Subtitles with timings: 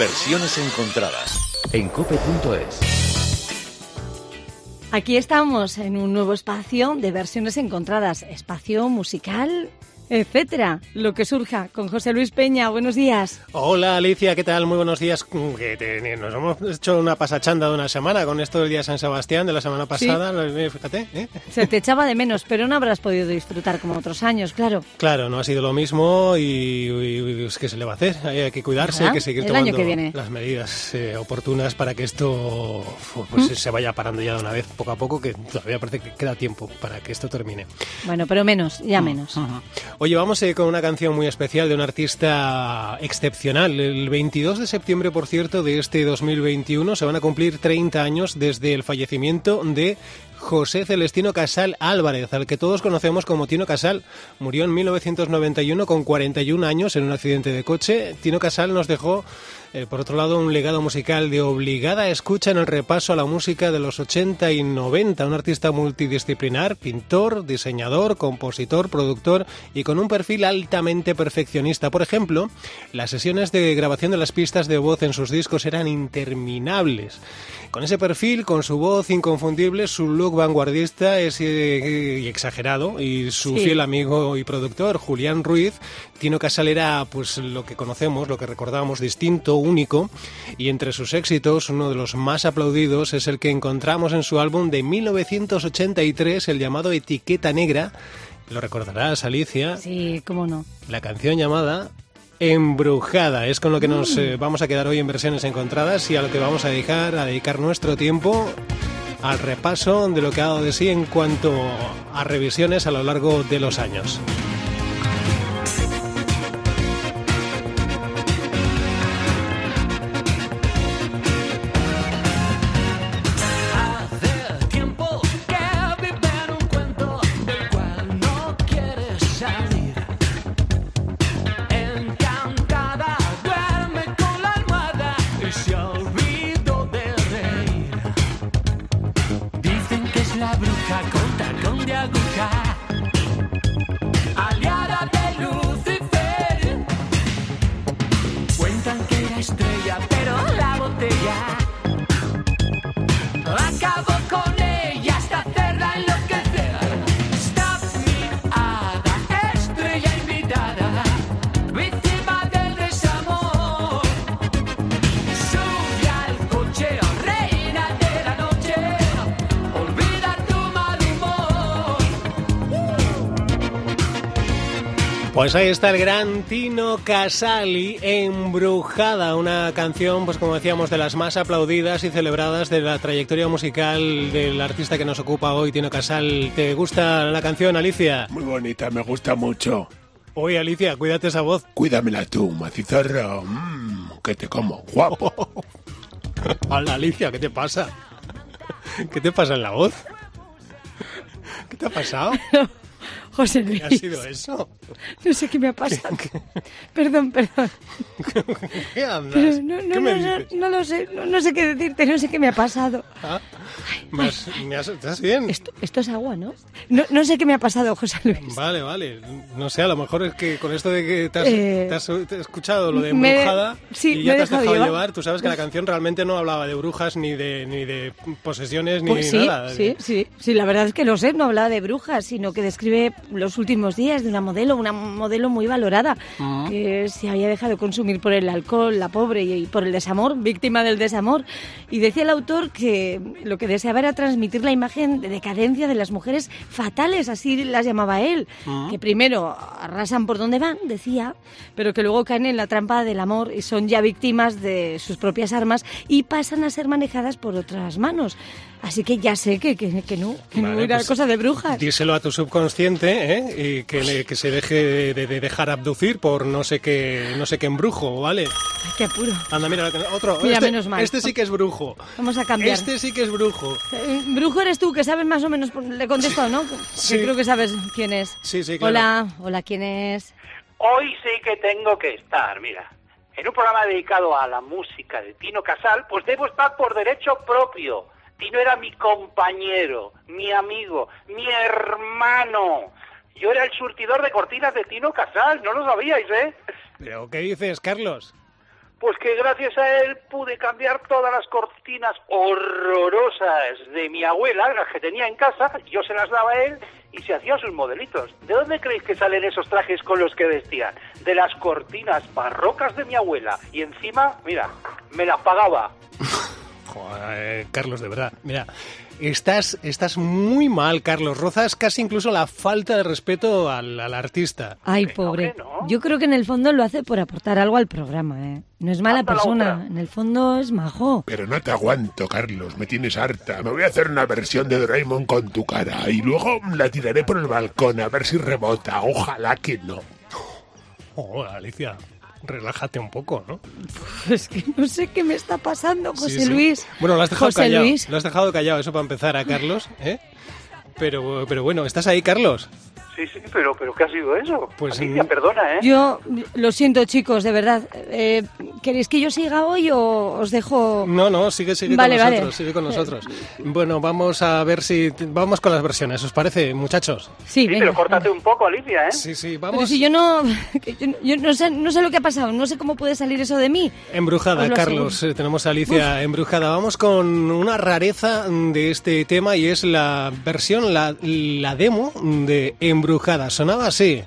[0.00, 1.38] Versiones encontradas
[1.74, 2.80] en cope.es.
[4.92, 9.68] Aquí estamos en un nuevo espacio de versiones encontradas, espacio musical
[10.10, 12.68] etcétera, lo que surja con José Luis Peña.
[12.68, 13.40] Buenos días.
[13.52, 14.66] Hola Alicia, ¿qué tal?
[14.66, 15.24] Muy buenos días.
[15.32, 19.52] nos hemos hecho una pasachanda de una semana con esto del día San Sebastián de
[19.52, 20.32] la semana pasada.
[20.70, 21.06] Fíjate.
[21.14, 21.28] ¿eh?
[21.50, 24.84] Se te echaba de menos, pero no habrás podido disfrutar como otros años, claro.
[24.96, 28.16] Claro, no ha sido lo mismo y, es que se le va a hacer.
[28.24, 29.78] Hay que cuidarse, hay que seguir tomando
[30.12, 32.84] las medidas eh, oportunas para que esto
[33.30, 33.54] pues, ¿Mm?
[33.54, 36.34] se vaya parando ya de una vez, poco a poco, que todavía parece que queda
[36.34, 37.66] tiempo para que esto termine.
[38.04, 39.38] Bueno, pero menos, ya mm, menos.
[40.02, 43.78] Oye, vamos con una canción muy especial de un artista excepcional.
[43.78, 48.38] El 22 de septiembre, por cierto, de este 2021 se van a cumplir 30 años
[48.38, 49.98] desde el fallecimiento de
[50.40, 54.02] José Celestino Casal Álvarez, al que todos conocemos como Tino Casal.
[54.40, 58.16] Murió en 1991 con 41 años en un accidente de coche.
[58.20, 59.24] Tino Casal nos dejó
[59.72, 63.24] eh, por otro lado, un legado musical de obligada escucha en el repaso a la
[63.24, 65.24] música de los 80 y 90.
[65.24, 71.90] Un artista multidisciplinar, pintor, diseñador, compositor, productor y con un perfil altamente perfeccionista.
[71.90, 72.50] Por ejemplo,
[72.92, 77.20] las sesiones de grabación de las pistas de voz en sus discos eran interminables.
[77.70, 83.30] Con ese perfil, con su voz inconfundible, su look vanguardista es, eh, y exagerado y
[83.30, 85.74] su fiel amigo y productor, Julián Ruiz,
[86.18, 90.10] Tino Casal era pues lo que conocemos, lo que recordamos, distinto, único
[90.58, 94.40] y entre sus éxitos uno de los más aplaudidos es el que encontramos en su
[94.40, 97.92] álbum de 1983, el llamado Etiqueta Negra.
[98.50, 99.76] Lo recordarás, Alicia.
[99.76, 100.64] Sí, cómo no.
[100.88, 101.90] La canción llamada
[102.40, 103.46] Embrujada.
[103.46, 104.20] Es con lo que nos mm.
[104.20, 107.14] eh, vamos a quedar hoy en versiones encontradas y a lo que vamos a dedicar,
[107.16, 108.50] a dedicar nuestro tiempo
[109.22, 111.52] al repaso de lo que ha dado de sí en cuanto
[112.12, 114.20] a revisiones a lo largo de los años.
[149.40, 151.69] estrella, pero la botella
[175.40, 181.16] Pues ahí está el gran Tino Casali, Embrujada, una canción, pues como decíamos, de las
[181.16, 185.88] más aplaudidas y celebradas de la trayectoria musical del artista que nos ocupa hoy, Tino
[185.88, 186.52] Casal.
[186.54, 188.26] ¿Te gusta la canción, Alicia?
[188.28, 189.88] Muy bonita, me gusta mucho.
[190.34, 191.64] Oye, Alicia, cuídate esa voz.
[191.72, 193.40] Cuídamela tú, macizarra.
[193.40, 195.32] Mmm, que te como, guapo.
[196.68, 197.88] Hola, Alicia, ¿qué te pasa?
[199.10, 199.94] ¿Qué te pasa en la voz?
[201.70, 202.32] ¿Qué te ha pasado?
[203.32, 203.80] José Luis.
[203.80, 204.68] ¿Qué ha sido eso?
[205.24, 206.16] No sé qué me ha pasado.
[206.94, 207.70] Perdón, perdón.
[208.94, 209.60] ¿Qué andas?
[209.62, 212.52] No, no, no, no, lo sé, no, sé qué decirte, no sé qué me ha
[212.52, 213.04] pasado.
[213.22, 213.40] ¿Ah?
[214.20, 215.48] ¿Estás bien?
[215.48, 216.54] Esto, esto, es agua, ¿no?
[216.88, 217.24] ¿no?
[217.24, 218.54] sé qué me ha pasado, José Luis.
[218.54, 219.20] Vale, vale.
[219.56, 221.38] No sé, a lo mejor es que con esto de que te
[221.94, 225.12] has, eh, escuchado lo de embrujada y ya te has dejado llevar.
[225.12, 228.12] Tú sabes que la canción realmente no hablaba de brujas ni de, ni de
[228.42, 229.70] posesiones ni pues nada.
[229.70, 232.62] Sí, sí, sí, la verdad es que lo sé, no hablaba de brujas, sino que
[232.62, 236.66] describe los últimos días de una modelo, una modelo muy valorada, ah.
[236.68, 240.82] que se había dejado consumir por el alcohol, la pobre, y por el desamor, víctima
[240.82, 241.44] del desamor.
[241.90, 245.94] Y decía el autor que lo que deseaba era transmitir la imagen de decadencia de
[245.94, 248.88] las mujeres fatales, así las llamaba él, ah.
[248.90, 251.34] que primero arrasan por donde van, decía,
[251.74, 255.16] pero que luego caen en la trampa del amor y son ya víctimas de sus
[255.16, 258.36] propias armas y pasan a ser manejadas por otras manos.
[258.82, 261.78] Así que ya sé que, que, que no, que no era pues cosa de brujas.
[261.78, 263.54] Díselo a tu subconsciente ¿eh?
[263.56, 267.66] y que, que se deje de, dejar abducir por no sé qué no sé qué
[267.66, 268.46] embrujo, ¿vale?
[268.84, 269.32] Ay, qué apuro.
[269.50, 270.38] Anda, mira, otro.
[270.42, 271.02] Mira, este, menos mal.
[271.02, 271.96] Este sí que es brujo.
[272.16, 272.74] Vamos a cambiar.
[272.74, 273.76] Este sí que es brujo.
[273.92, 276.64] Eh, brujo eres tú, que sabes más o menos, le contesto, ¿no?
[276.94, 277.16] Sí.
[277.16, 278.36] Que creo que sabes quién es.
[278.42, 278.90] Sí, sí, claro.
[278.90, 280.34] Hola, hola, ¿quién es?
[280.78, 282.90] Hoy sí que tengo que estar, mira.
[283.36, 287.38] En un programa dedicado a la música de Tino Casal, pues debo estar por derecho
[287.46, 288.06] propio
[288.40, 292.90] Tino era mi compañero, mi amigo, mi hermano.
[293.36, 296.54] Yo era el surtidor de cortinas de Tino Casal, no lo sabíais, ¿eh?
[296.98, 298.34] ¿Pero qué dices, Carlos?
[298.98, 304.88] Pues que gracias a él pude cambiar todas las cortinas horrorosas de mi abuela, las
[304.92, 306.78] que tenía en casa, yo se las daba a él
[307.12, 308.34] y se hacía sus modelitos.
[308.46, 310.94] ¿De dónde creéis que salen esos trajes con los que vestían?
[311.24, 313.58] De las cortinas barrocas de mi abuela.
[313.72, 314.68] Y encima, mira,
[315.12, 315.92] me las pagaba.
[316.86, 318.32] Joder, Carlos, de verdad.
[318.42, 318.66] Mira,
[319.20, 321.38] estás, estás muy mal, Carlos.
[321.38, 324.78] Rozas casi incluso la falta de respeto al, al artista.
[324.84, 325.54] Ay, no, pobre.
[325.56, 325.86] no.
[325.88, 328.62] Yo creo que en el fondo lo hace por aportar algo al programa, ¿eh?
[328.78, 331.22] No es mala persona, en el fondo es majo.
[331.26, 333.62] Pero no te aguanto, Carlos, me tienes harta.
[333.62, 337.22] Me voy a hacer una versión de Doraemon con tu cara y luego la tiraré
[337.22, 339.02] por el balcón a ver si rebota.
[339.02, 340.00] Ojalá que no.
[341.16, 341.96] Oh, Alicia,
[342.42, 343.60] relájate un poco, ¿no?
[344.30, 346.50] Es que no sé qué me está pasando, José Sí, sí.
[346.50, 346.86] Luis.
[347.00, 347.84] Bueno, lo has dejado José callado.
[347.84, 348.08] Luis.
[348.08, 350.18] Lo has dejado callado, eso para empezar a Carlos, ¿eh?
[350.98, 352.68] Pero, pero bueno, ¿estás ahí, Carlos?
[353.16, 354.68] Sí, sí, pero, pero ¿qué ha sido eso?
[354.78, 355.78] Pues, Alicia, mm, perdona, ¿eh?
[355.82, 356.20] Yo
[356.54, 357.82] lo siento, chicos, de verdad.
[357.92, 358.42] Eh,
[358.82, 361.04] ¿Queréis que yo siga hoy o os dejo...?
[361.06, 362.36] No, no, sigue, sigue Vale, con vale.
[362.36, 363.24] nosotros, sigue con nosotros.
[363.58, 365.10] Bueno, vamos a ver si...
[365.28, 367.30] Vamos con las versiones, ¿os parece, muchachos?
[367.44, 368.38] Sí, Sí, venga, pero córtate venga.
[368.38, 369.12] un poco, Alicia, ¿eh?
[369.12, 369.88] Sí, sí, Pero vamos...
[369.88, 370.42] si yo no...
[371.22, 373.58] yo, no, sé, no sé lo que ha pasado, no sé cómo puede salir eso
[373.58, 373.92] de mí.
[374.14, 375.14] Embrujada, Os lo Carlos.
[375.16, 375.32] aseguro.
[375.32, 376.70] eh, Tenemos a Alicia embrujada.
[376.70, 382.76] Vamos con una rareza de este tema y es la versión, la, la demo de
[382.80, 382.99] Embrujada.
[383.50, 384.24] Sonaba así.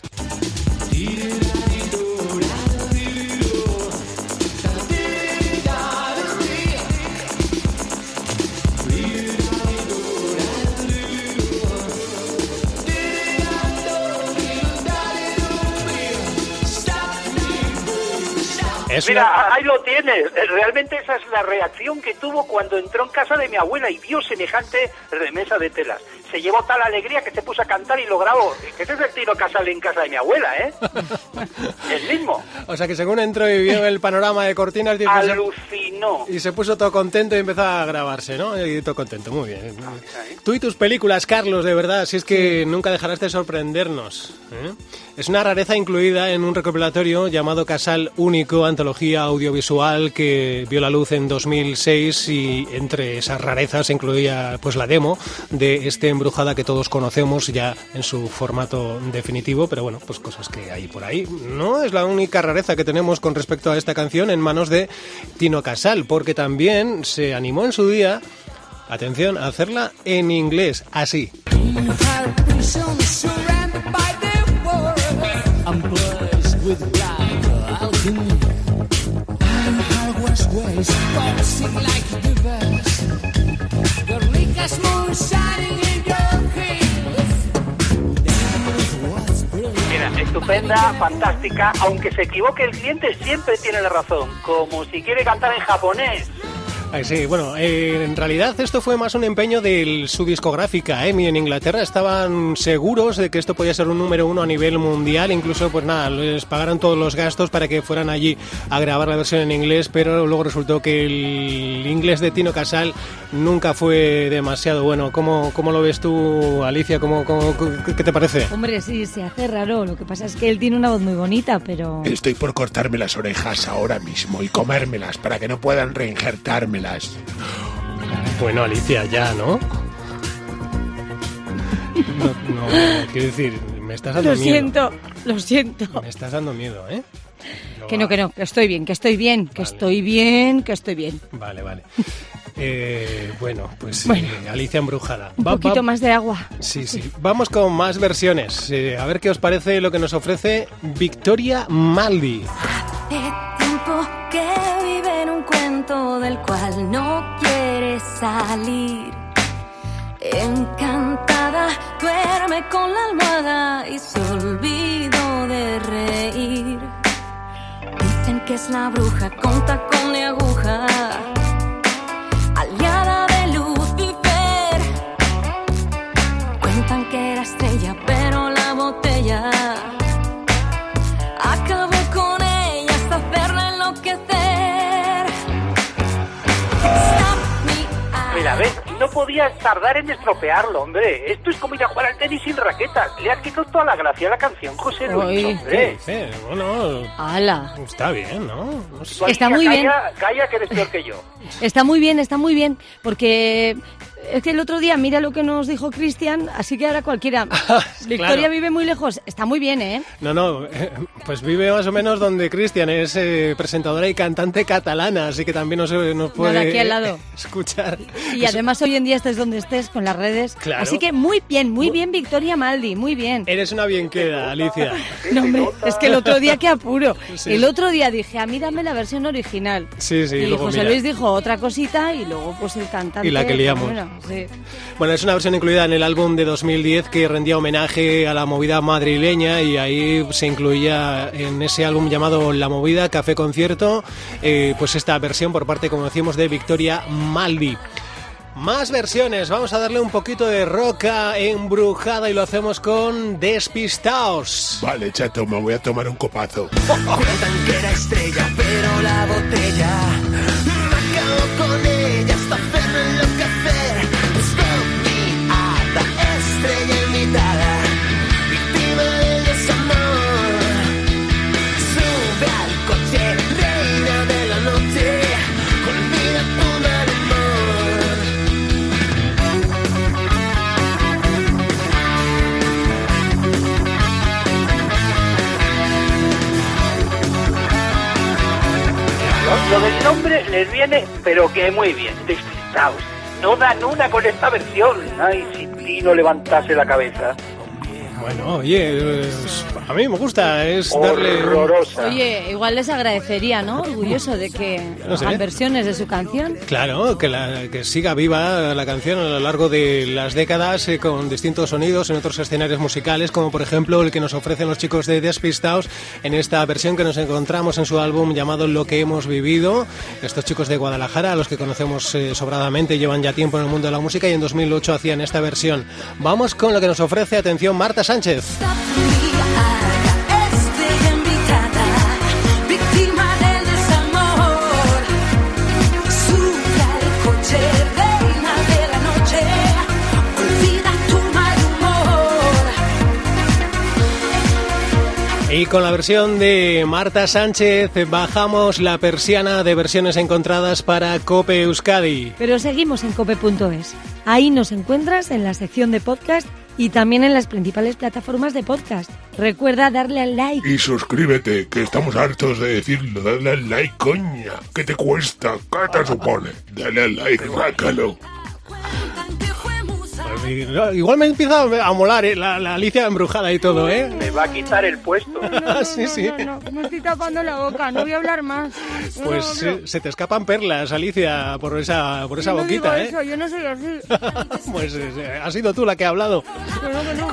[18.94, 20.32] Es Mira, ahí lo tienes.
[20.50, 23.98] Realmente esa es la reacción que tuvo cuando entró en casa de mi abuela y
[23.98, 26.00] vio semejante remesa de telas.
[26.34, 28.56] Se llevó tal alegría que se puso a cantar y lo grabó.
[28.76, 30.74] Que ese es el tiro casal en casa de mi abuela, ¿eh?
[31.92, 32.44] el mismo.
[32.66, 36.26] O sea que según entró y vio el panorama de cortinas Alucinó.
[36.28, 38.60] y se puso todo contento y empezó a grabarse, ¿no?
[38.66, 39.76] Y todo contento, muy bien.
[40.44, 44.34] Tú y tus películas, Carlos, de verdad, si es que nunca dejarás de sorprendernos.
[44.54, 44.74] ¿eh?
[45.16, 50.90] Es una rareza incluida en un recopilatorio llamado Casal Único, antología audiovisual que vio la
[50.90, 55.20] luz en 2006 y entre esas rarezas incluía pues la demo
[55.52, 60.50] de este embrujada que todos conocemos ya en su formato definitivo, pero bueno, pues cosas
[60.50, 61.28] que hay por ahí.
[61.48, 64.90] No es la única rareza que tenemos con respecto a esta canción en manos de
[65.38, 68.20] Tino Casal, porque también se animó en su día,
[68.90, 71.30] atención, a hacerla en inglés, así.
[89.52, 89.84] Brilliant?
[89.90, 91.72] Mira, estupenda, fantástica.
[91.82, 94.30] Aunque se equivoque el cliente, siempre tiene la razón.
[94.44, 96.30] Como si quiere cantar en japonés.
[96.94, 101.26] Ay, sí, bueno, eh, en realidad esto fue más un empeño de su discográfica, EMI
[101.26, 101.82] en Inglaterra.
[101.82, 105.32] Estaban seguros de que esto podía ser un número uno a nivel mundial.
[105.32, 108.38] Incluso, pues nada, les pagaron todos los gastos para que fueran allí
[108.70, 112.94] a grabar la versión en inglés, pero luego resultó que el inglés de Tino Casal
[113.32, 115.12] nunca fue demasiado bueno.
[115.12, 117.00] ¿Cómo, cómo lo ves tú, Alicia?
[117.00, 117.58] ¿Cómo, cómo-
[117.88, 118.46] qué- ¿Qué te parece?
[118.54, 119.84] Hombre, sí, se hace raro.
[119.88, 122.04] Lo que pasa es que él tiene una voz muy bonita, pero...
[122.06, 125.96] Estoy por cortarme las orejas ahora mismo y comérmelas para que no puedan
[128.40, 129.60] Bueno, Alicia, ya, ¿no?
[132.18, 134.52] No, no, quiero decir, me estás dando Lo miedo.
[134.54, 134.92] siento,
[135.26, 136.02] lo siento.
[136.02, 137.04] Me estás dando miedo, ¿eh?
[137.88, 140.96] Que no, que no, que estoy bien, que estoy bien, que estoy bien, que estoy
[140.96, 141.20] bien.
[141.34, 141.84] Vale, vale.
[142.56, 144.28] Eh, bueno, pues Bueno.
[144.46, 145.34] eh, Alicia embrujada.
[145.38, 146.48] Un Va- poquito va- más de agua.
[146.60, 147.04] Sí, sí.
[147.22, 148.70] Vamos con más versiones.
[148.72, 152.44] Eh, a ver qué os parece lo que nos ofrece Victoria Maldi.
[155.86, 159.14] Del cual no quiere salir.
[160.22, 161.68] Encantada,
[162.00, 166.80] duerme con la almohada y se olvidó de reír.
[168.00, 170.88] Dicen que es la bruja con tacón de aguja,
[189.14, 191.32] podías tardar en estropearlo, hombre.
[191.32, 193.12] Esto es como ir a jugar al tenis sin raquetas.
[193.22, 195.98] Le has quitado toda la gracia a la canción, José Luis, hombre.
[196.48, 197.76] Bueno, ¡Hala!
[197.86, 198.84] está bien, ¿no?
[198.92, 199.20] No sé.
[199.20, 199.88] Tú, Está muy bien.
[200.18, 201.22] Calla, que eres peor que yo.
[201.62, 203.78] Está muy bien, está muy bien, porque
[204.32, 207.46] Es que el otro día, mira lo que nos dijo Cristian, así que ahora cualquiera.
[208.08, 208.52] Victoria claro.
[208.52, 209.22] vive muy lejos.
[209.26, 210.04] Está muy bien, ¿eh?
[210.22, 210.92] No, no, eh,
[211.26, 215.54] pues vive más o menos donde Cristian es eh, presentadora y cantante catalana, así que
[215.54, 217.20] también nos, nos puede aquí al lado.
[217.36, 217.98] escuchar.
[218.36, 220.56] Y además hoy en día estés donde estés con las redes.
[220.56, 220.84] Claro.
[220.84, 223.44] Así que muy bien, muy bien Victoria Maldi, muy bien.
[223.48, 224.94] Eres una bien queda, Alicia.
[225.32, 227.16] No, hombre, es que el otro día que apuro.
[227.36, 227.54] Sí.
[227.54, 229.88] El otro día dije, a mí dame la versión original.
[229.98, 230.90] Sí, sí, y luego José mira.
[230.90, 233.28] Luis dijo otra cosita y luego pues el cantante.
[233.28, 233.86] Y la que liamos.
[233.86, 234.46] Bueno, sí.
[234.98, 238.46] Bueno, es una versión incluida en el álbum de 2010 que rendía homenaje a la
[238.46, 244.04] movida madrileña y ahí se incluía en ese álbum llamado La Movida Café Concierto,
[244.42, 247.78] eh, pues esta versión por parte, como decimos, de Victoria Maldi.
[248.56, 254.80] Más versiones, vamos a darle un poquito de roca embrujada y lo hacemos con Despistaos.
[254.82, 256.70] Vale, chato, me voy a tomar un copazo.
[256.88, 258.93] Cuentan que era estrella, pero
[291.24, 292.96] pero que muy bien, despistaos.
[293.42, 294.98] No dan una con esta versión.
[295.20, 297.36] Ay, si Tino levantase la cabeza.
[298.22, 301.38] Bueno, oye, es- a mí me gusta, es darle...
[301.38, 302.08] un- Horrorosa.
[302.08, 303.82] Oye, igual les agradecería, ¿no?
[303.82, 305.26] Orgulloso de que No sé.
[305.26, 306.58] hagan versiones de su canción.
[306.66, 311.00] Claro, que, la, que siga viva la canción a lo largo de las décadas eh,
[311.00, 314.78] con distintos sonidos en otros escenarios musicales, como por ejemplo el que nos ofrecen los
[314.78, 315.90] chicos de Despistaos
[316.24, 319.86] en esta versión que nos encontramos en su álbum llamado Lo que hemos vivido.
[320.22, 323.70] Estos chicos de Guadalajara, a los que conocemos eh, sobradamente, llevan ya tiempo en el
[323.70, 325.86] mundo de la música y en 2008 hacían esta versión.
[326.20, 328.44] Vamos con lo que nos ofrece, atención, Marta Sánchez.
[328.44, 329.23] Estrella
[345.64, 351.62] Y con la versión de Marta Sánchez bajamos la persiana de versiones encontradas para Cope
[351.62, 352.34] Euskadi.
[352.38, 353.94] Pero seguimos en cope.es.
[354.26, 358.64] Ahí nos encuentras en la sección de podcast y también en las principales plataformas de
[358.64, 359.10] podcast.
[359.38, 360.68] Recuerda darle al like.
[360.68, 363.22] Y suscríbete, que estamos hartos de decirlo.
[363.22, 364.56] Dale al like, coña.
[364.76, 365.56] ¿Qué te cuesta?
[365.72, 366.50] ¿Qué te supone?
[366.74, 368.18] Dale al like, rácalo.
[370.48, 372.36] Igual me empieza a molar ¿eh?
[372.36, 374.10] la, la Alicia embrujada y todo, ¿eh?
[374.10, 375.40] Me va a quitar el puesto.
[375.84, 376.30] sí, sí.
[376.40, 378.74] No, no, me estoy tapando la boca, no voy a hablar más.
[379.18, 382.64] No, Pues no, se, se te escapan perlas, Alicia, por esa, por esa yo no
[382.64, 383.10] boquita, digo ¿eh?
[383.10, 384.00] eso, yo no soy así.
[384.72, 386.44] Pues eh, has sido tú la que ha hablado.
[386.44, 387.28] Que no,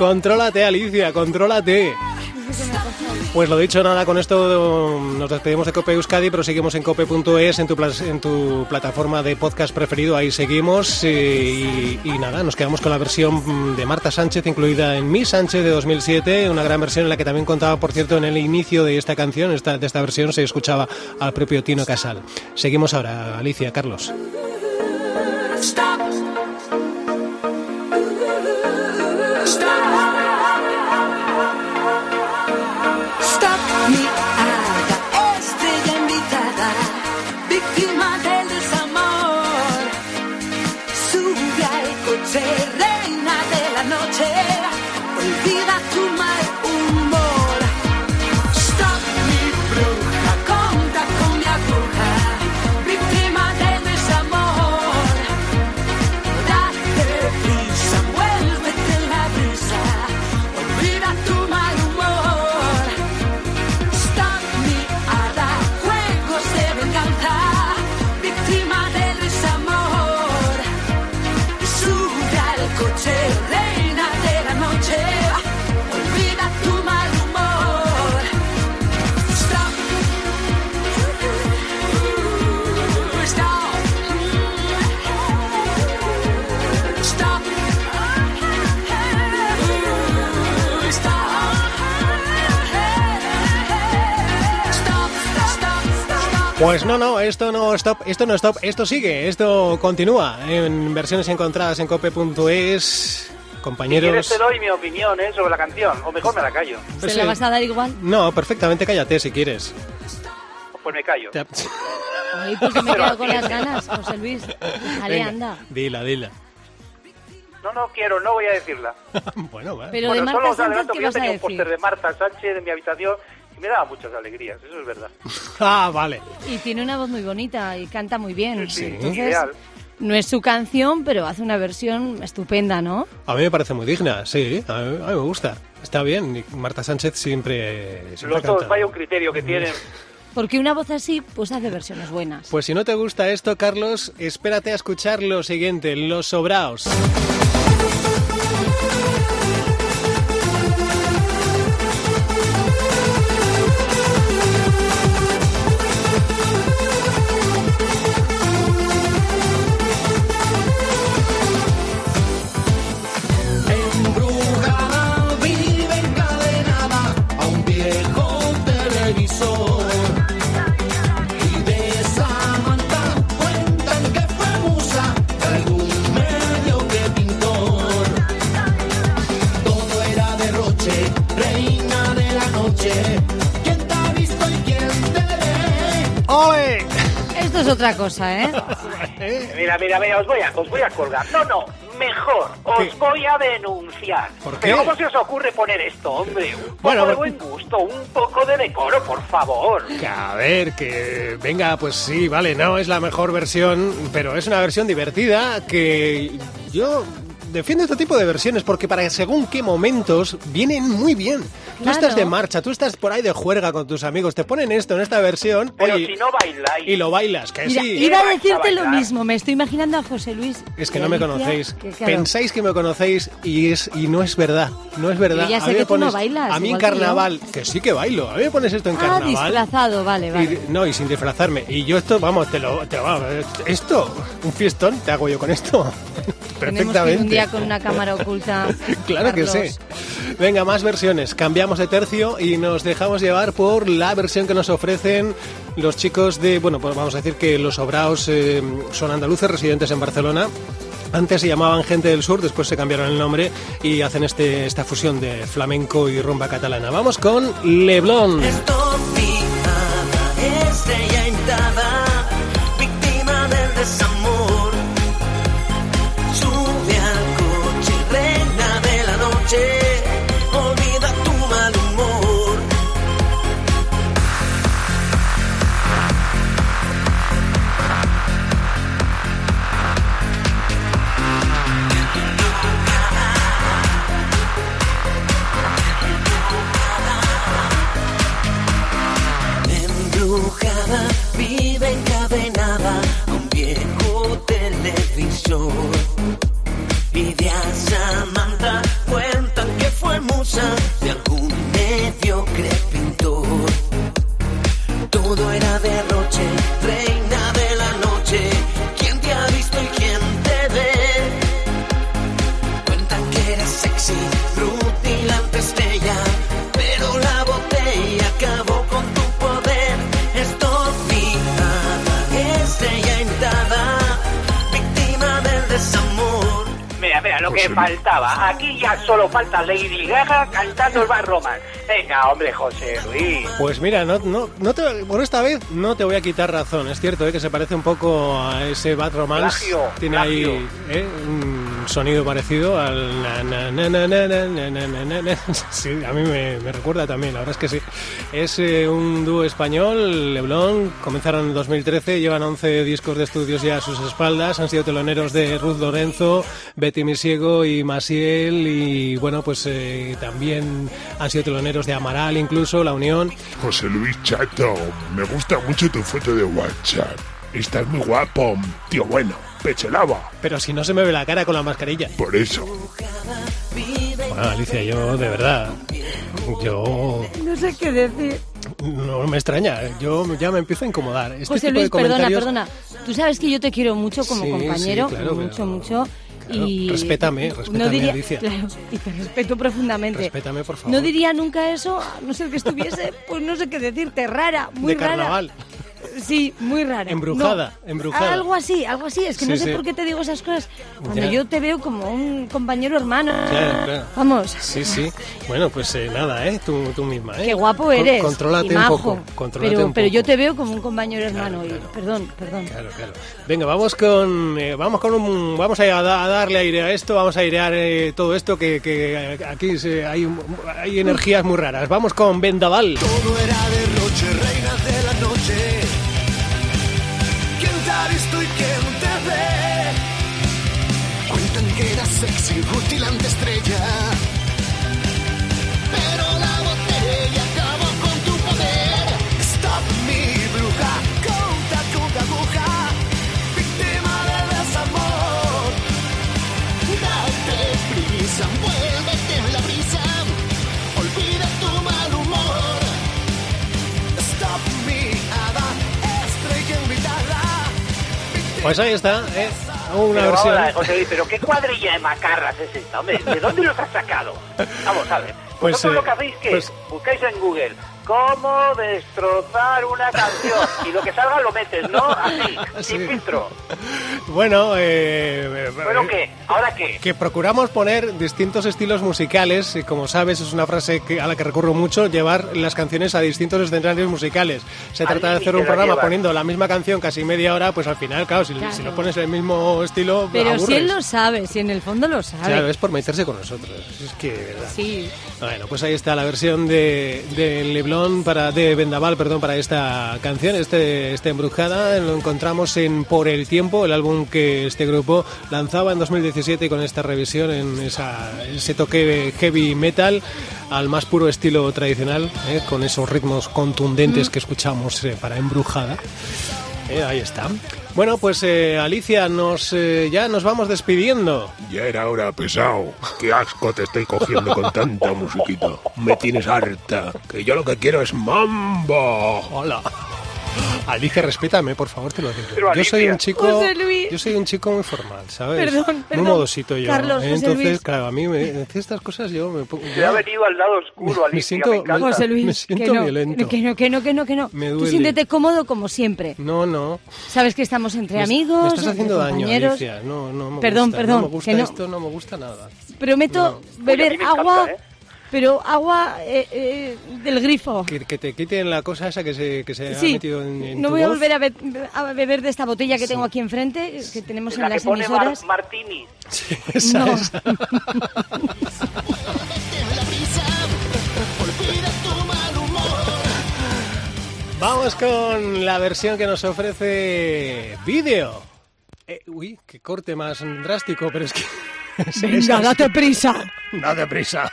[3.33, 6.83] Pues lo dicho, nada, con esto um, nos despedimos de Cope Euskadi, pero seguimos en
[6.83, 11.03] cope.es, en tu, en tu plataforma de podcast preferido, ahí seguimos.
[11.03, 15.63] y, nada, nos quedamos con la versión mm, de Marta Sánchez, incluida en Mi Sánchez
[15.63, 18.83] de 2007, una gran versión en la que también contaba, por cierto, en el inicio
[18.83, 20.87] de esta canción, esta, de esta versión, se escuchaba
[21.19, 22.21] al propio Tino Casal.
[22.55, 24.11] Seguimos ahora, Alicia, Carlos.
[96.61, 101.27] Pues no, no, esto no stop, esto no stop, esto sigue, esto continúa en versiones
[101.27, 102.13] encontradas en cope.es.
[102.93, 104.29] Si quieres Compañeros.
[104.29, 105.31] te doy mi opinión ¿eh?
[105.33, 106.77] sobre la canción, o mejor me la callo.
[106.99, 107.17] ¿Se Sí.
[107.17, 107.93] la vas a dar igual?
[108.01, 109.73] No, perfectamente, cállate si quieres.
[110.83, 111.29] Pues me callo.
[111.31, 111.45] Te-
[112.33, 114.43] Ay, pues me he quedado con las ganas, José Luis.
[114.99, 115.57] Dale, Venga, anda.
[115.69, 116.29] Dila, dila.
[117.63, 118.93] No, no quiero, no voy a decirla.
[119.35, 119.89] bueno, va.
[119.91, 121.69] Pero bueno, de solo Marta os Sánchez, adelanto ¿qué que yo a tenía un póster
[121.69, 123.15] de Marta Sánchez en mi habitación
[123.61, 125.09] me daba muchas alegrías, eso es verdad.
[125.59, 126.21] Ah, vale.
[126.49, 128.67] Y tiene una voz muy bonita y canta muy bien.
[128.69, 129.51] Sí, sí, Entonces, ideal.
[129.99, 133.07] no es su canción, pero hace una versión estupenda, ¿no?
[133.27, 135.57] A mí me parece muy digna, sí, a mí, a mí me gusta.
[135.83, 139.71] Está bien, y Marta Sánchez siempre, siempre Los dos, vaya un criterio que tienen.
[140.33, 142.47] Porque una voz así, pues hace versiones buenas.
[142.49, 146.87] Pues si no te gusta esto, Carlos, espérate a escuchar lo siguiente, Los Sobraos.
[187.71, 188.51] Otra cosa, ¿eh?
[189.55, 191.25] Mira, mira, mira, os voy a, os voy a colgar.
[191.31, 191.65] No, no,
[191.97, 192.91] mejor, os ¿Qué?
[192.97, 194.29] voy a denunciar.
[194.43, 194.59] ¿Por qué?
[194.61, 196.55] Pero ¿cómo se os ocurre poner esto, hombre?
[196.55, 199.85] Un poco Bueno, de buen gusto, un poco de decoro, por favor.
[199.99, 204.47] Que a ver, que venga, pues sí, vale, no es la mejor versión, pero es
[204.47, 206.31] una versión divertida que
[206.71, 207.03] yo
[207.51, 211.41] defiendo este tipo de versiones porque para según qué momentos vienen muy bien.
[211.41, 211.99] Tú Claro.
[211.99, 214.95] estás de marcha, tú estás por ahí de juerga con tus amigos, te ponen esto
[214.95, 216.87] en esta versión Pero oye, si no bailáis.
[216.87, 217.89] y lo bailas, que Mira, sí.
[217.97, 219.23] iba a a decirte lo mismo.
[219.23, 220.63] Me estoy imaginando a José Luis.
[220.77, 221.73] Es que no me conocéis.
[221.73, 224.69] que, claro, Pensáis que me conocéis y es y no es verdad.
[224.97, 225.45] No es verdad.
[225.45, 226.79] Yo ya A sé mí que me tú no pones- bailas, A mí en igual
[226.93, 228.29] que carnaval, que sí que bailo.
[228.29, 229.29] A mí me pones esto en Ah, carnaval.
[229.29, 230.59] disfrazado, vale, vale.
[230.67, 231.65] Y, no, y sin disfrazarme.
[231.67, 233.27] Y yo esto, vamos, te lo, te lo- vamos,
[233.65, 235.83] esto, un fiestón, te hago yo con esto.
[236.59, 237.35] Tenemos que ir Perfectamente.
[237.41, 238.67] Día con una cámara oculta.
[239.05, 239.59] Claro que sí.
[240.39, 241.35] Venga, más versiones.
[241.35, 245.33] Cambiamos de tercio y nos dejamos llevar por la versión que nos ofrecen
[245.75, 249.91] los chicos de, bueno, pues vamos a decir que los Sobraos eh, son andaluces residentes
[249.91, 250.47] en Barcelona.
[251.13, 253.51] Antes se llamaban Gente del Sur, después se cambiaron el nombre
[253.83, 256.89] y hacen este, esta fusión de flamenco y rumba catalana.
[256.89, 257.51] Vamos con
[257.85, 258.41] Leblon.
[327.67, 328.49] Que faltaba.
[328.49, 331.61] Aquí ya solo falta Lady Gaga cantando el Bad Romance.
[331.87, 333.47] Venga, hombre, José Luis.
[333.57, 336.87] Pues mira, no, no, no te, por esta vez no te voy a quitar razón.
[336.87, 337.31] Es cierto ¿eh?
[337.31, 339.57] que se parece un poco a ese Bad Romance.
[339.59, 340.49] Plagio, Tiene plagio.
[340.51, 341.05] ahí ¿eh?
[341.27, 343.11] un un sonido parecido al...
[345.71, 347.81] Sí, a mí me, me, recuerda también, la verdad es que sí.
[348.31, 353.77] Es eh, un dúo español, Leblon, comenzaron en 2013, llevan 11 discos de estudios ya
[353.77, 359.41] a sus espaldas, han sido teloneros de Ruth Lorenzo, Betty Misiego y Maciel, y bueno,
[359.41, 360.89] pues eh, también
[361.19, 363.31] han sido teloneros de Amaral incluso, La Unión.
[363.61, 364.75] José Luis Chato,
[365.15, 367.17] me gusta mucho tu foto de WhatsApp.
[367.53, 368.57] Estás muy guapo,
[368.89, 370.29] tío bueno pecho lava.
[370.41, 372.09] Pero si no se me ve la cara con la mascarilla.
[372.17, 372.65] Por eso.
[373.73, 375.69] Bueno, Alicia, yo de verdad,
[376.63, 378.39] yo No sé qué decir.
[378.83, 381.31] no me extraña, yo ya me empiezo a incomodar.
[381.33, 382.67] Este José tipo Luis, de perdona, comentarios- perdona.
[383.05, 386.07] Tú sabes que yo te quiero mucho como Sí, compañero, sí, claro, mucho, pero- mucho.
[386.47, 388.39] claro, y respétame, no respétame, diría, Alicia.
[388.39, 390.19] Claro, y te respeto profundamente.
[390.19, 390.91] Respétame, por favor.
[390.91, 394.69] No diría nunca eso, a no ser que estuviese, pues no sé qué decirte, rara,
[394.73, 395.41] muy de rara.
[396.23, 397.09] Sí, muy rara.
[397.11, 398.33] Embrujada, No, embrujada.
[398.33, 399.23] Algo así, algo así.
[399.25, 399.71] Es que no sé sí.
[399.71, 400.67] por qué te digo esas cosas.
[400.99, 401.29] Cuando Ya.
[401.31, 403.31] yo te veo como un compañero hermano.
[403.49, 404.03] Claro, claro.
[404.15, 404.55] Vamos.
[404.59, 405.11] Sí, sí.
[405.47, 406.59] Bueno, pues eh, nada, ¿eh?
[406.65, 407.45] Tú, tú misma, ¿eh?
[407.45, 408.21] Qué guapo Con- eres.
[408.23, 408.97] contrólate y un majo.
[408.97, 409.19] poco.
[409.35, 411.63] Contrólate pero, un pero yo te veo como un compañero hermano.
[411.65, 411.91] y- claro.
[411.93, 412.65] perdón, perdón.
[412.65, 413.13] Claro, claro.
[413.47, 417.15] Venga, vamos con, eh, vamos con un, vamos a, da- a darle aire a esto,
[417.15, 420.27] vamos a airear eh, todo esto que, que aquí se- hay,
[420.77, 421.87] hay energías muy raras.
[421.89, 422.95] Vamos con Vendaval.
[422.99, 426.00] Todo era derroche, reina de la noche.
[428.21, 429.41] ¿Quién te ha visto y quién te ve?
[431.29, 434.10] Cuentan que eras sexy, rutilante estrella.
[458.61, 459.49] Pues ahí está, ¿eh?
[459.95, 460.73] Una Pero versión.
[460.73, 462.99] José pero ¿qué cuadrilla de macarras es esta?
[462.99, 464.33] Hombre, ¿de dónde los has sacado?
[464.85, 465.33] Vamos a ver.
[465.59, 470.59] Pues, Vosotros eh, lo que hacéis que pues- buscáis en Google cómo destrozar una canción
[470.87, 472.03] y lo que salga lo metes, ¿no?
[472.11, 473.07] Así, sin Sí.
[473.07, 473.49] filtro.
[474.27, 476.29] Bueno, eh, ¿Bueno eh, qué?
[476.47, 476.97] ¿Ahora qué?
[477.01, 481.35] que procuramos poner distintos estilos musicales, y como sabes es una frase que, a la
[481.35, 484.61] que recurro mucho, llevar las canciones a distintos escenarios musicales.
[484.93, 486.03] Se trata de hacer un programa llevas.
[486.03, 488.73] poniendo la misma canción casi media hora, pues al final, claro, si, Claro.
[488.73, 490.77] si no pones el mismo estilo, Pero si aburres.
[490.77, 492.43] él lo sabe, si en el fondo lo sabe.
[492.45, 493.69] Claro, es por meterse con nosotros.
[494.03, 494.69] Es que, verdad.
[494.75, 495.09] Sí.
[495.39, 497.63] Bueno, pues ahí está la versión de, de
[498.23, 501.99] Para de Vendaval, perdón, para esta canción, este, esta embrujada.
[501.99, 506.81] Lo encontramos en Por el tiempo, el álbum que este grupo lanzaba en 2017 con
[506.81, 510.23] esta revisión en esa, ese toque heavy metal
[510.69, 512.61] al más puro estilo tradicional, ¿eh?
[512.69, 515.97] con esos ritmos contundentes que escuchamos eh, para embrujada.
[516.89, 517.49] Eh, ahí está.
[517.95, 521.51] Bueno, pues eh, Alicia, nos eh, ya nos vamos despidiendo.
[521.69, 522.93] Ya era hora, pesado.
[523.19, 525.67] Qué asco te estoy cogiendo con tanta musiquita.
[525.97, 527.11] Me tienes harta.
[527.29, 529.41] Que yo lo que quiero es mambo.
[529.51, 529.81] Hola.
[530.87, 532.47] Alicia, respétame, por favor, te lo digo.
[532.53, 534.09] Pero, yo soy un chico, José Luis.
[534.11, 535.63] yo soy un chico muy formal, ¿sabes?
[535.63, 536.25] Perdón, perdón.
[536.25, 536.87] Muy modosito yo.
[536.87, 537.29] Carlos, ¿eh?
[537.29, 537.79] José Entonces, Luis.
[537.81, 539.83] claro, a mí me estas cosas yo me pongo.
[539.93, 541.99] Se ha venido al lado oscuro, Alicia, me siento- me.
[541.99, 543.47] José Luis, Me siento que no, violento.
[543.47, 544.49] que no, que no, que no, que no.
[544.53, 544.89] Me Tú duele.
[544.89, 546.35] siéntete cómodo como siempre.
[546.39, 546.99] No, no.
[547.27, 549.71] Sabes que estamos entre Me- amigos, Me estás entre haciendo daño, compañeros.
[549.73, 550.01] Alicia.
[550.03, 550.97] No, no me Perdón, gusta.
[550.97, 551.63] perdón, No me gusta que no.
[551.63, 552.69] esto, no me gusta nada.
[552.99, 554.75] Prometo beber me encanta, agua, ¿eh?
[555.31, 557.85] Pero agua eh, eh, del grifo.
[557.85, 560.61] Que, que te quiten la cosa esa que se, que se ha Sí, metido en,
[560.63, 561.53] en no tu voy a volver a, be-
[561.93, 564.83] a beber de esta botella que tengo aquí enfrente, que tenemos en La que las
[564.83, 565.43] pone Mar- emisoras.
[565.45, 566.05] Martini.
[566.73, 567.13] Esa, No.
[567.13, 567.41] esa.
[574.59, 578.41] Vamos con la versión que nos ofrece vídeo.
[579.07, 581.41] Eh, uy, qué corte más drástico, pero es que...
[582.21, 583.51] Venga, date prisa.
[583.71, 584.51] Date prisa.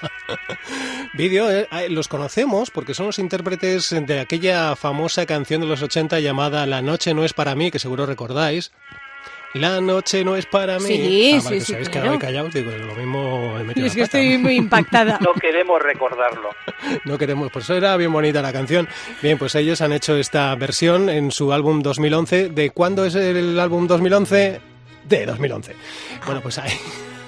[1.15, 6.21] Vídeo, eh, los conocemos porque son los intérpretes de aquella famosa canción de los 80
[6.21, 8.73] llamada La noche no es para mí, que seguro recordáis.
[9.55, 10.85] La noche no es para mí.
[10.89, 12.05] Sí, Ah, sí, vale, que sí, habéis claro.
[12.05, 14.19] quedado callados, digo, lo mismo he metido Es la que pata.
[14.19, 15.19] estoy muy impactada.
[15.23, 16.51] No queremos recordarlo.
[17.07, 18.87] No queremos, pues era bien bonita la canción.
[19.23, 22.51] Bien, pues ellos han hecho esta versión en su álbum 2011.
[22.51, 24.61] ¿De cuándo es el álbum 2011?
[25.09, 25.75] De 2011.
[26.27, 26.73] Bueno, pues ahí.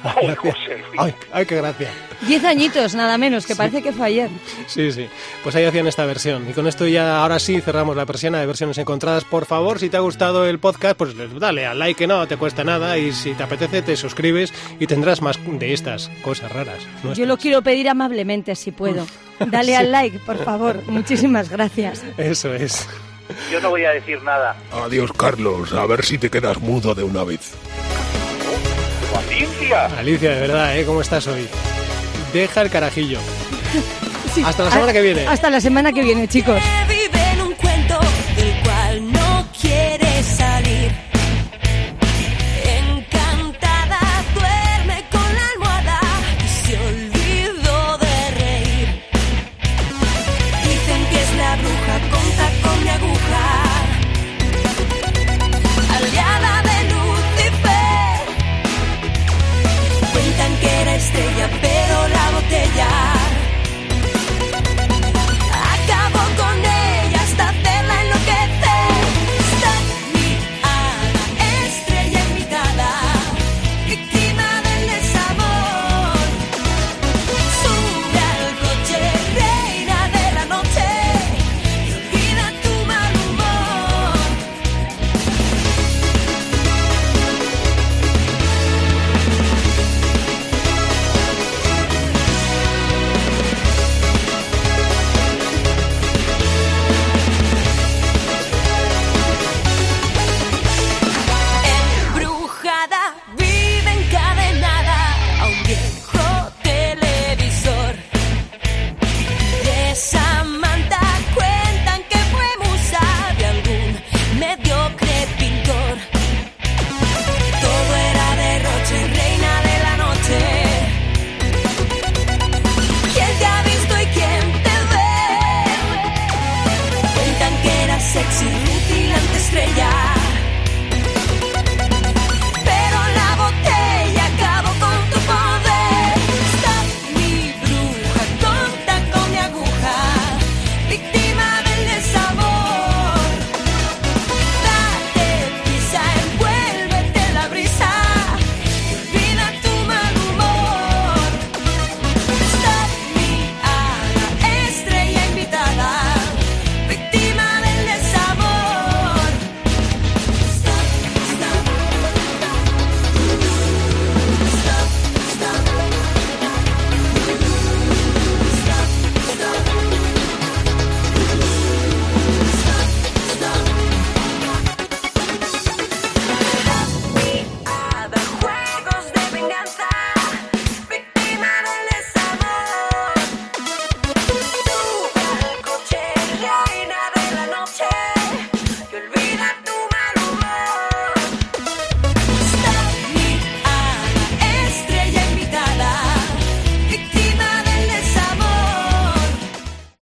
[0.02, 0.34] Ay.
[0.34, 0.82] José.
[0.98, 1.90] Ay, ay, qué gracia.
[2.26, 4.30] Diez añitos, nada menos, que parece que fue ayer.
[4.66, 5.08] Sí, sí.
[5.42, 6.48] Pues ahí hacían esta versión.
[6.48, 9.24] Y con esto ya, ahora sí, cerramos la persiana de versiones encontradas.
[9.24, 12.36] Por favor, si te ha gustado el podcast, pues dale al like, que no te
[12.36, 12.98] cuesta nada.
[12.98, 16.82] Y si te apetece, te suscribes y tendrás más de estas cosas raras.
[16.82, 17.28] Yo nuestras.
[17.28, 19.06] lo quiero pedir amablemente, si puedo.
[19.38, 20.82] Dale al like, por favor.
[20.86, 22.02] Muchísimas gracias.
[22.18, 22.86] Eso es.
[23.50, 24.56] Yo no voy a decir nada.
[24.72, 25.72] Adiós, Carlos.
[25.72, 27.54] A ver si te quedas mudo de una vez.
[29.18, 29.86] ¡Alicia!
[29.98, 30.84] Alicia, de verdad, ¿eh?
[30.84, 31.48] ¿Cómo estás hoy?
[32.32, 33.18] Deja el carajillo.
[34.34, 34.44] Sí.
[34.46, 35.26] Hasta la semana que viene.
[35.26, 36.62] Hasta la semana que viene, chicos.